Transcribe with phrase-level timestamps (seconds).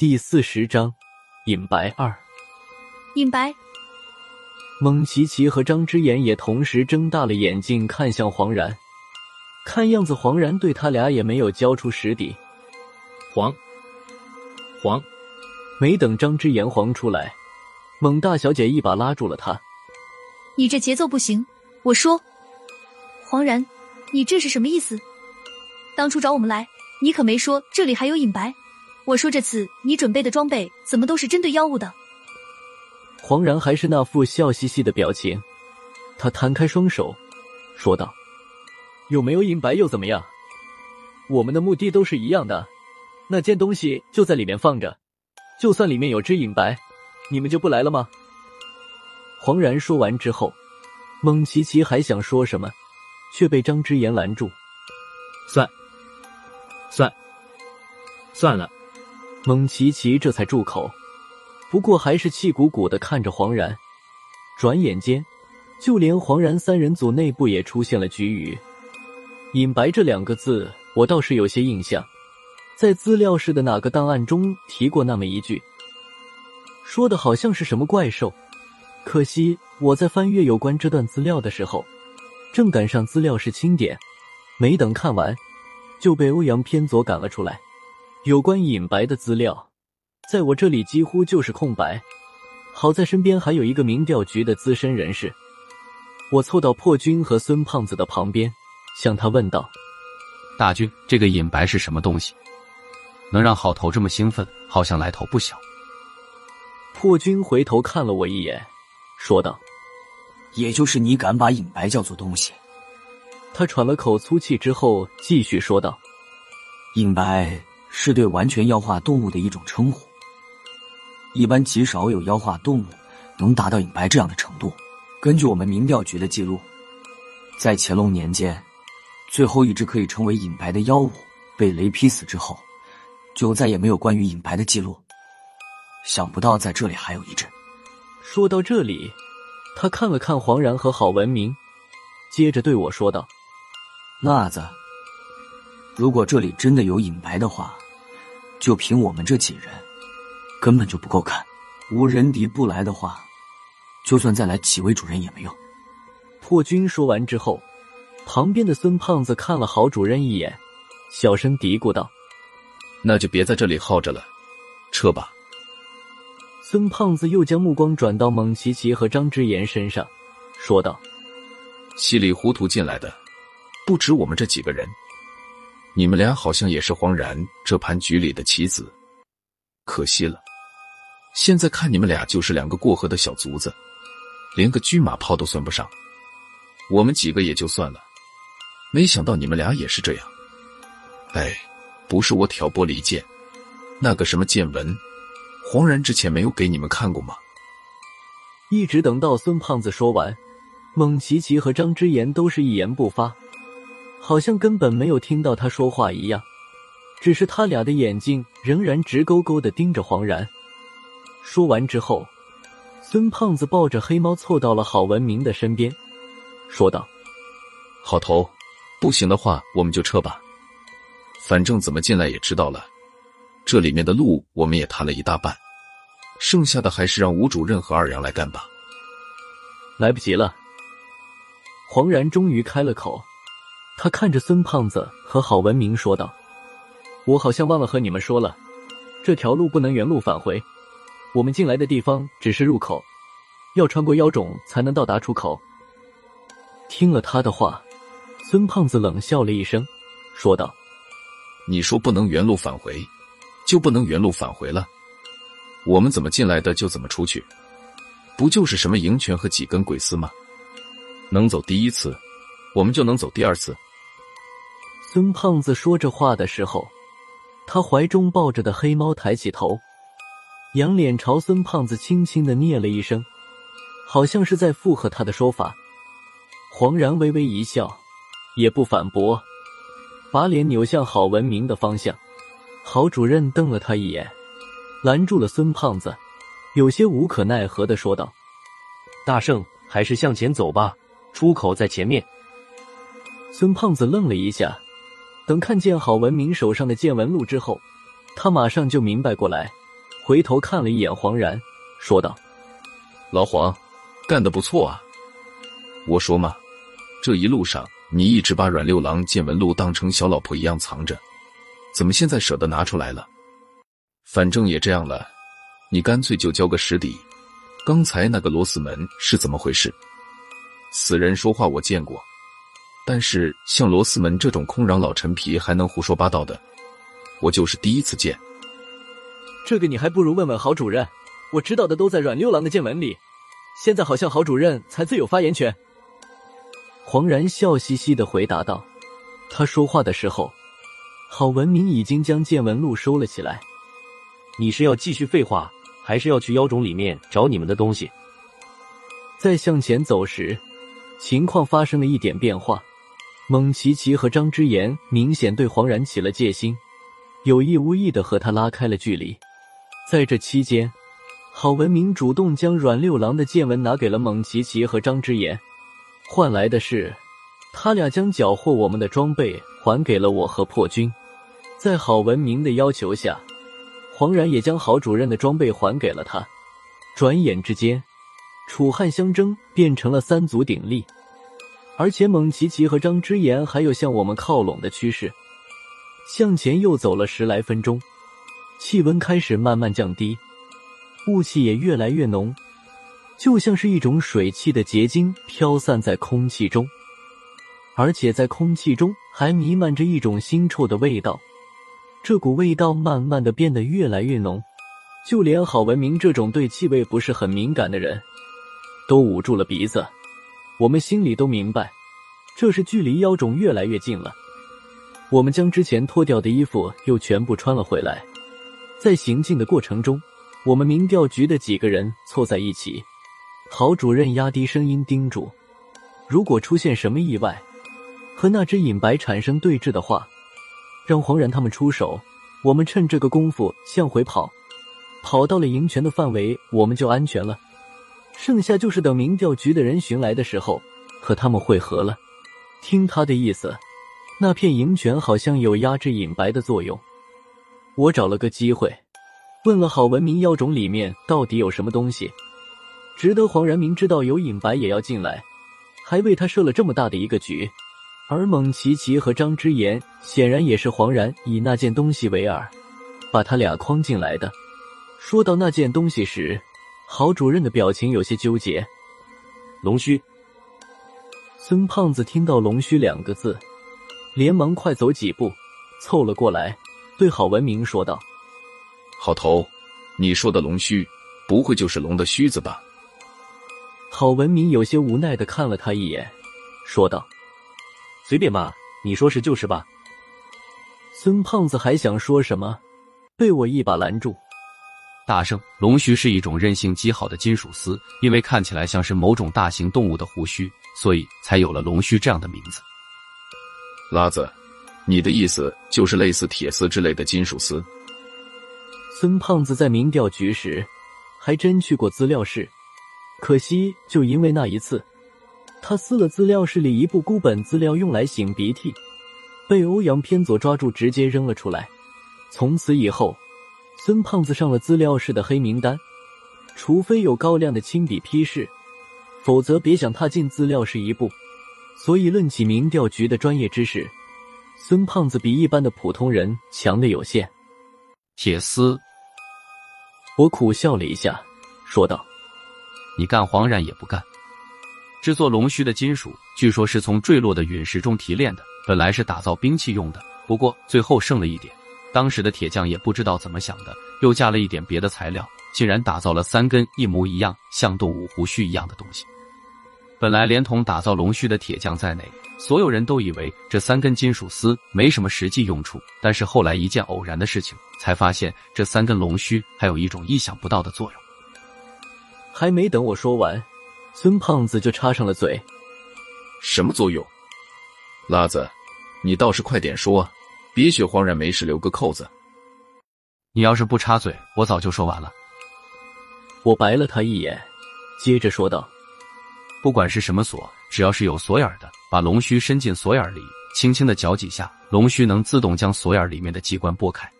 [0.00, 0.94] 第四十章，
[1.44, 2.10] 隐白二。
[3.16, 3.54] 隐白。
[4.80, 8.74] 蒙奇奇和张之言也同时睁大了眼睛看向黄然，
[9.66, 12.34] 看样子黄然对他俩也没有交出实底。
[13.30, 13.54] 黄，
[14.82, 15.02] 黄，
[15.78, 17.34] 没等张之言黄出来，
[18.00, 19.60] 蒙大小姐一把拉住了他
[20.56, 21.44] ：“你这节奏不行！
[21.82, 22.18] 我说，
[23.28, 23.66] 黄然，
[24.14, 24.98] 你这是什么意思？
[25.94, 26.66] 当初找我们来，
[27.02, 28.54] 你可没说这里还有隐白。”
[29.10, 31.92] 我说这次你准备的装备怎么都是针对妖物的？
[33.20, 35.42] 黄然还是那副笑嘻嘻的表情，
[36.16, 37.12] 他摊开双手
[37.76, 38.14] 说道
[39.10, 40.24] ：“有没有隐白又怎么样？
[41.28, 42.64] 我们的目的都是一样的。
[43.28, 44.96] 那件东西就在里面放着，
[45.60, 46.78] 就算里面有只隐白，
[47.32, 48.08] 你们就不来了吗？”
[49.42, 50.52] 黄然说完之后，
[51.20, 52.70] 蒙奇奇还想说什么，
[53.34, 54.48] 却被张之言拦住
[55.52, 55.68] ：“算，
[56.92, 57.12] 算，
[58.32, 58.70] 算了。”
[59.44, 60.90] 蒙奇奇这才住口，
[61.70, 63.74] 不过还是气鼓鼓的看着黄然。
[64.58, 65.24] 转眼间，
[65.80, 68.56] 就连黄然三人组内部也出现了局语。
[69.54, 72.04] 隐白这两个字，我倒是有些印象，
[72.76, 75.62] 在资料室的哪个档案中提过那么一句，
[76.84, 78.30] 说的好像是什么怪兽。
[79.04, 81.82] 可惜我在翻阅有关这段资料的时候，
[82.52, 83.98] 正赶上资料室清点，
[84.58, 85.34] 没等看完，
[85.98, 87.58] 就被欧阳偏左赶了出来。
[88.24, 89.70] 有关隐白的资料，
[90.30, 91.98] 在我这里几乎就是空白。
[92.74, 95.32] 好在身边还有一个民调局的资深人士，
[96.30, 98.52] 我凑到破军和孙胖子的旁边，
[98.98, 99.66] 向他问道
[100.58, 102.34] ：“大军，这个隐白是什么东西？
[103.32, 104.46] 能让好头这么兴奋？
[104.68, 105.58] 好像来头不小。”
[106.92, 108.62] 破军回头看了我一眼，
[109.18, 109.58] 说道
[110.56, 112.52] ：“也就是你敢把隐白叫做东西？”
[113.54, 115.98] 他喘了口粗气之后，继续说道
[116.96, 117.58] ：“隐白。”
[117.90, 120.06] 是对完全妖化动物的一种称呼。
[121.34, 122.84] 一般极少有妖化动物
[123.38, 124.72] 能达到隐白这样的程度。
[125.20, 126.58] 根据我们民调局的记录，
[127.58, 128.60] 在乾隆年间，
[129.28, 131.12] 最后一只可以称为隐白的妖物
[131.58, 132.58] 被雷劈死之后，
[133.36, 134.98] 就再也没有关于隐白的记录。
[136.06, 137.44] 想不到在这里还有一只。
[138.22, 139.10] 说到这里，
[139.76, 141.54] 他看了看黄然和郝文明，
[142.32, 143.28] 接着对我说道
[144.22, 144.66] ：“辣子。”
[146.00, 147.76] 如果这里真的有隐白的话，
[148.58, 149.64] 就凭我们这几人，
[150.58, 151.44] 根本就不够看。
[151.92, 153.22] 无人敌不来的话，
[154.06, 155.54] 就算再来几位主任也没用。
[156.40, 157.60] 破军说完之后，
[158.24, 160.58] 旁边的孙胖子看了郝主任一眼，
[161.10, 162.10] 小声嘀咕道
[163.04, 164.24] ：“那就别在这里耗着了，
[164.92, 165.30] 撤吧。”
[166.64, 170.08] 孙胖子又将目光转到蒙奇奇和张之言身上，
[170.58, 170.98] 说道
[171.94, 173.14] ：“稀里糊涂进来的，
[173.86, 174.88] 不止我们这几个人。”
[175.94, 178.90] 你们俩好像也是黄然这盘局里的棋子，
[179.84, 180.40] 可惜了。
[181.34, 183.74] 现在看你们俩就是两个过河的小卒子，
[184.56, 185.88] 连个车马炮都算不上。
[186.90, 188.00] 我们几个也就算了，
[188.92, 190.26] 没想到你们俩也是这样。
[191.32, 191.56] 哎，
[192.08, 193.24] 不是我挑拨离间，
[194.00, 194.96] 那个什么见闻，
[195.70, 197.34] 黄然之前没有给你们看过吗？
[198.70, 200.36] 一直等到孙胖子说完，
[200.94, 203.34] 蒙奇奇和张之言都是一言不发。
[204.30, 206.40] 好像根本没有听到他说话一样，
[207.20, 210.48] 只是他俩的眼睛仍然直勾勾的盯着黄然。
[211.42, 212.24] 说完之后，
[213.02, 215.92] 孙胖子抱着黑猫凑到了郝文明的身边，
[216.68, 217.08] 说道
[218.06, 218.48] ：“好头，
[219.00, 220.40] 不行的话我们就撤吧，
[221.48, 222.86] 反正怎么进来也知道了。
[223.64, 225.52] 这里面的路我们也谈了一大半，
[226.38, 228.64] 剩下的还是让吴主任和二阳来干吧。”
[229.98, 230.54] 来不及了，
[231.88, 233.20] 黄然终于开了口。
[234.02, 236.34] 他看着孙胖子和郝文明说道
[237.28, 238.56] ：“我好像忘了和你们说了，
[239.22, 240.58] 这条路不能原路返回。
[241.34, 243.04] 我们进来的地方只是入口，
[243.76, 245.60] 要穿过妖种才能到达出口。”
[246.88, 247.82] 听了他的话，
[248.50, 249.86] 孙胖子冷笑了一声，
[250.34, 250.74] 说道
[251.68, 253.06] ：“你说不能原路返回，
[253.66, 254.88] 就不能原路返回了？
[255.84, 257.44] 我们怎么进来的就怎么出去，
[258.38, 260.30] 不就是什么营泉和几根鬼丝吗？
[261.28, 262.16] 能走第一次，
[262.74, 263.76] 我们就能走第二次。”
[265.12, 266.86] 孙胖子说这话的时候，
[267.66, 269.76] 他怀中抱着的黑猫抬起头，
[270.74, 273.24] 仰脸朝孙胖子轻轻的啮了一声，
[274.06, 275.74] 好像是在附和他的说法。
[276.72, 277.92] 黄然微微一笑，
[278.56, 279.42] 也不反驳，
[280.30, 282.14] 把脸扭向郝文明的方向。
[282.84, 284.30] 郝主任瞪了他一眼，
[285.02, 286.16] 拦住了孙胖子，
[286.76, 288.32] 有些无可奈何的说道
[289.26, 290.94] ：“大圣，还是向前走吧，
[291.32, 292.24] 出口在前面。”
[293.52, 294.78] 孙胖子愣了一下。
[295.50, 297.80] 等看见郝文明手上的见闻录之后，
[298.36, 299.68] 他马上就明白过来，
[300.24, 301.60] 回头看了一眼黄然，
[301.98, 302.36] 说道
[303.32, 303.76] ：“老黄，
[304.28, 305.02] 干得不错啊！
[306.06, 306.54] 我说嘛，
[307.20, 311.18] 这一路上你一直把阮六郎见闻录当成小老婆一样藏着，
[311.96, 313.26] 怎么现在舍得拿出来了？
[314.26, 315.26] 反正也这样了，
[315.90, 317.18] 你干脆就交个实底。
[317.84, 319.92] 刚才那个螺丝门是怎么回事？
[320.92, 322.22] 死人说话我见过，
[323.10, 326.56] 但是像罗斯门这种空瓤老陈皮还能胡说八道的，
[327.40, 328.38] 我就是第一次见。”
[329.66, 331.04] 这个你还不如问问郝主任，
[331.52, 333.16] 我知道的都在阮六郎的见闻里。
[333.82, 335.74] 现在好像郝主任才最有发言权。
[337.04, 338.80] 黄然笑嘻嘻的回答道。
[339.50, 340.48] 他说话的时候，
[341.28, 343.60] 郝文明已经将见闻录收了起来。
[344.56, 345.68] 你是要继续废话，
[346.04, 348.08] 还是要去妖种里面找你们的东西？
[349.36, 350.56] 在向前走时，
[351.18, 352.80] 情况发生了一点变化。
[353.52, 356.78] 蒙奇奇和张之言明显对黄然起了戒心，
[357.42, 359.36] 有意无意的和他拉开了距离。
[360.08, 360.88] 在这期间，
[361.52, 365.58] 郝文明主动将阮六郎的见闻拿给了蒙奇奇和张之言，
[366.28, 367.12] 换来的是
[367.72, 371.12] 他俩将缴获我们的装备还给了我和破军。
[371.76, 373.36] 在郝文明的要求下，
[374.14, 376.46] 黄然也将郝主任的装备还给了他。
[377.16, 378.00] 转眼之间，
[378.68, 381.04] 楚汉相争变成了三足鼎立，
[382.00, 385.30] 而且蒙奇奇和张之言还有向我们靠拢的趋势。
[386.26, 388.00] 向前又走了十来分钟。
[388.78, 390.38] 气温开始慢慢降低，
[391.26, 392.56] 雾气也越来越浓，
[393.36, 396.88] 就像是一种水汽的结晶飘散在空气中，
[397.96, 401.38] 而且在空气中还弥漫着一种腥臭的味道。
[402.24, 404.62] 这股味道慢慢的变得越来越浓，
[405.28, 408.18] 就连郝文明这种对气味不是很敏感的人，
[409.06, 410.02] 都捂住了鼻子。
[410.80, 411.92] 我们心里都明白，
[412.56, 414.32] 这是距离妖种越来越近了。
[415.28, 418.24] 我们将之前脱掉的衣服又全部穿了回来。
[418.98, 420.18] 在行进的过程中，
[420.64, 423.04] 我们民调局的几个人凑在一起。
[423.70, 425.52] 郝主任压低声音叮嘱
[426.26, 427.60] ：“如果出现什么意外，
[428.34, 430.26] 和那只隐白产生对峙的话，
[431.06, 432.18] 让黄然他们出手。
[432.64, 434.50] 我们趁这个功夫向回跑，
[435.22, 437.58] 跑到了营泉的范围，我们就安全了。
[438.42, 440.80] 剩下就是等民调局的人寻来的时候，
[441.20, 442.16] 和他们会合了。”
[442.80, 443.76] 听他的意思，
[444.40, 446.98] 那片银泉好像有压制隐白的作用。
[447.96, 448.90] 我找了个机会，
[449.66, 452.30] 问了好文明妖种里面到底有什么东西，
[453.18, 455.44] 值得黄然明知道有隐白也要进来，
[456.06, 457.68] 还为他设了这么大的一个局。
[458.30, 462.66] 而蒙奇奇和张之言显然也是黄然以那件东西为饵，
[463.30, 464.50] 把他俩诓进来的。
[465.18, 466.58] 说到那件东西时，
[467.12, 468.86] 郝主任的表情有些纠结。
[469.82, 470.22] 龙须。
[471.58, 473.58] 孙胖子听到“龙须”两个字，
[474.36, 475.52] 连忙快走几步，
[476.00, 476.78] 凑了过来。
[477.18, 478.16] 对郝文明说道
[479.20, 479.66] ：“郝头，
[480.20, 481.04] 你说的龙须，
[481.48, 482.80] 不会就是龙的须子吧？”
[484.08, 486.30] 郝文明有些无奈的看了他一眼，
[486.86, 487.26] 说道
[488.24, 488.72] ：“随便吧，
[489.04, 489.84] 你说是就是吧。”
[491.12, 492.78] 孙胖子还想说什么，
[493.36, 494.32] 被我一把拦住。
[495.30, 500.68] 大圣，龙须是一种韧性极好的金属丝，因为看起来像是某种大型动物的胡须，
[501.00, 502.80] 所以才有了龙须这样的名字。
[504.10, 504.50] 拉子。
[505.06, 507.82] 你的意思就是类似铁丝之类的金属丝？
[509.20, 510.84] 孙胖子在民调局时
[511.40, 512.68] 还真去过资料室，
[513.40, 515.00] 可惜就因为那一次，
[515.80, 518.92] 他撕了资料室里一部孤本资料用来擤鼻涕，
[519.68, 521.88] 被欧阳偏左抓住，直接扔了出来。
[522.50, 523.36] 从此以后，
[524.04, 525.98] 孙胖子上了资料室的黑名单，
[526.74, 528.66] 除非有高亮的亲笔批示，
[529.42, 531.30] 否则别想踏进资料室一步。
[532.02, 534.08] 所以，论起民调局的专业知识。
[534.78, 537.46] 孙胖子比一般的普通人强的有限。
[538.36, 538.98] 铁丝，
[540.38, 541.38] 我苦笑了一下，
[541.84, 542.24] 说道
[543.18, 544.22] ：“你干黄然也不干。
[545.22, 550.24] 制作龙须的金属，据说是从坠落的陨石中提炼的，本来是打造兵器用的。
[550.46, 551.72] 不过最后剩了一点，
[552.12, 559.24] 当时的铁匠也不知道怎么想的，又加了一点别的材料，竟然打造了三根一模一样、像动物胡须一样的东西。
[560.18, 562.24] 本来连同打造龙须的铁匠在内。”
[562.60, 571.20] 所有人都以为这三根金属丝没什么实际用处，但是后来一件偶然的事情，才发现这三根龙须还有一种意想不到的作用。
[572.52, 573.64] 还没等我说完，
[574.12, 575.58] 孙胖子就插上了嘴
[576.60, 577.26] ：“什么作用？
[578.28, 578.68] 拉子，
[579.24, 580.28] 你倒是快点说，
[580.74, 582.28] 别雪慌然没事留个扣子。
[583.52, 585.30] 你要是不插嘴，我早就说完了。”
[586.62, 587.60] 我白了他一眼，
[588.22, 588.88] 接着说道
[589.82, 593.40] ：“不管是什么锁。”只要是有锁眼的，把龙须伸进锁眼里，
[593.76, 597.30] 轻轻的搅几下，龙须能自动将锁眼里面的机关拨开。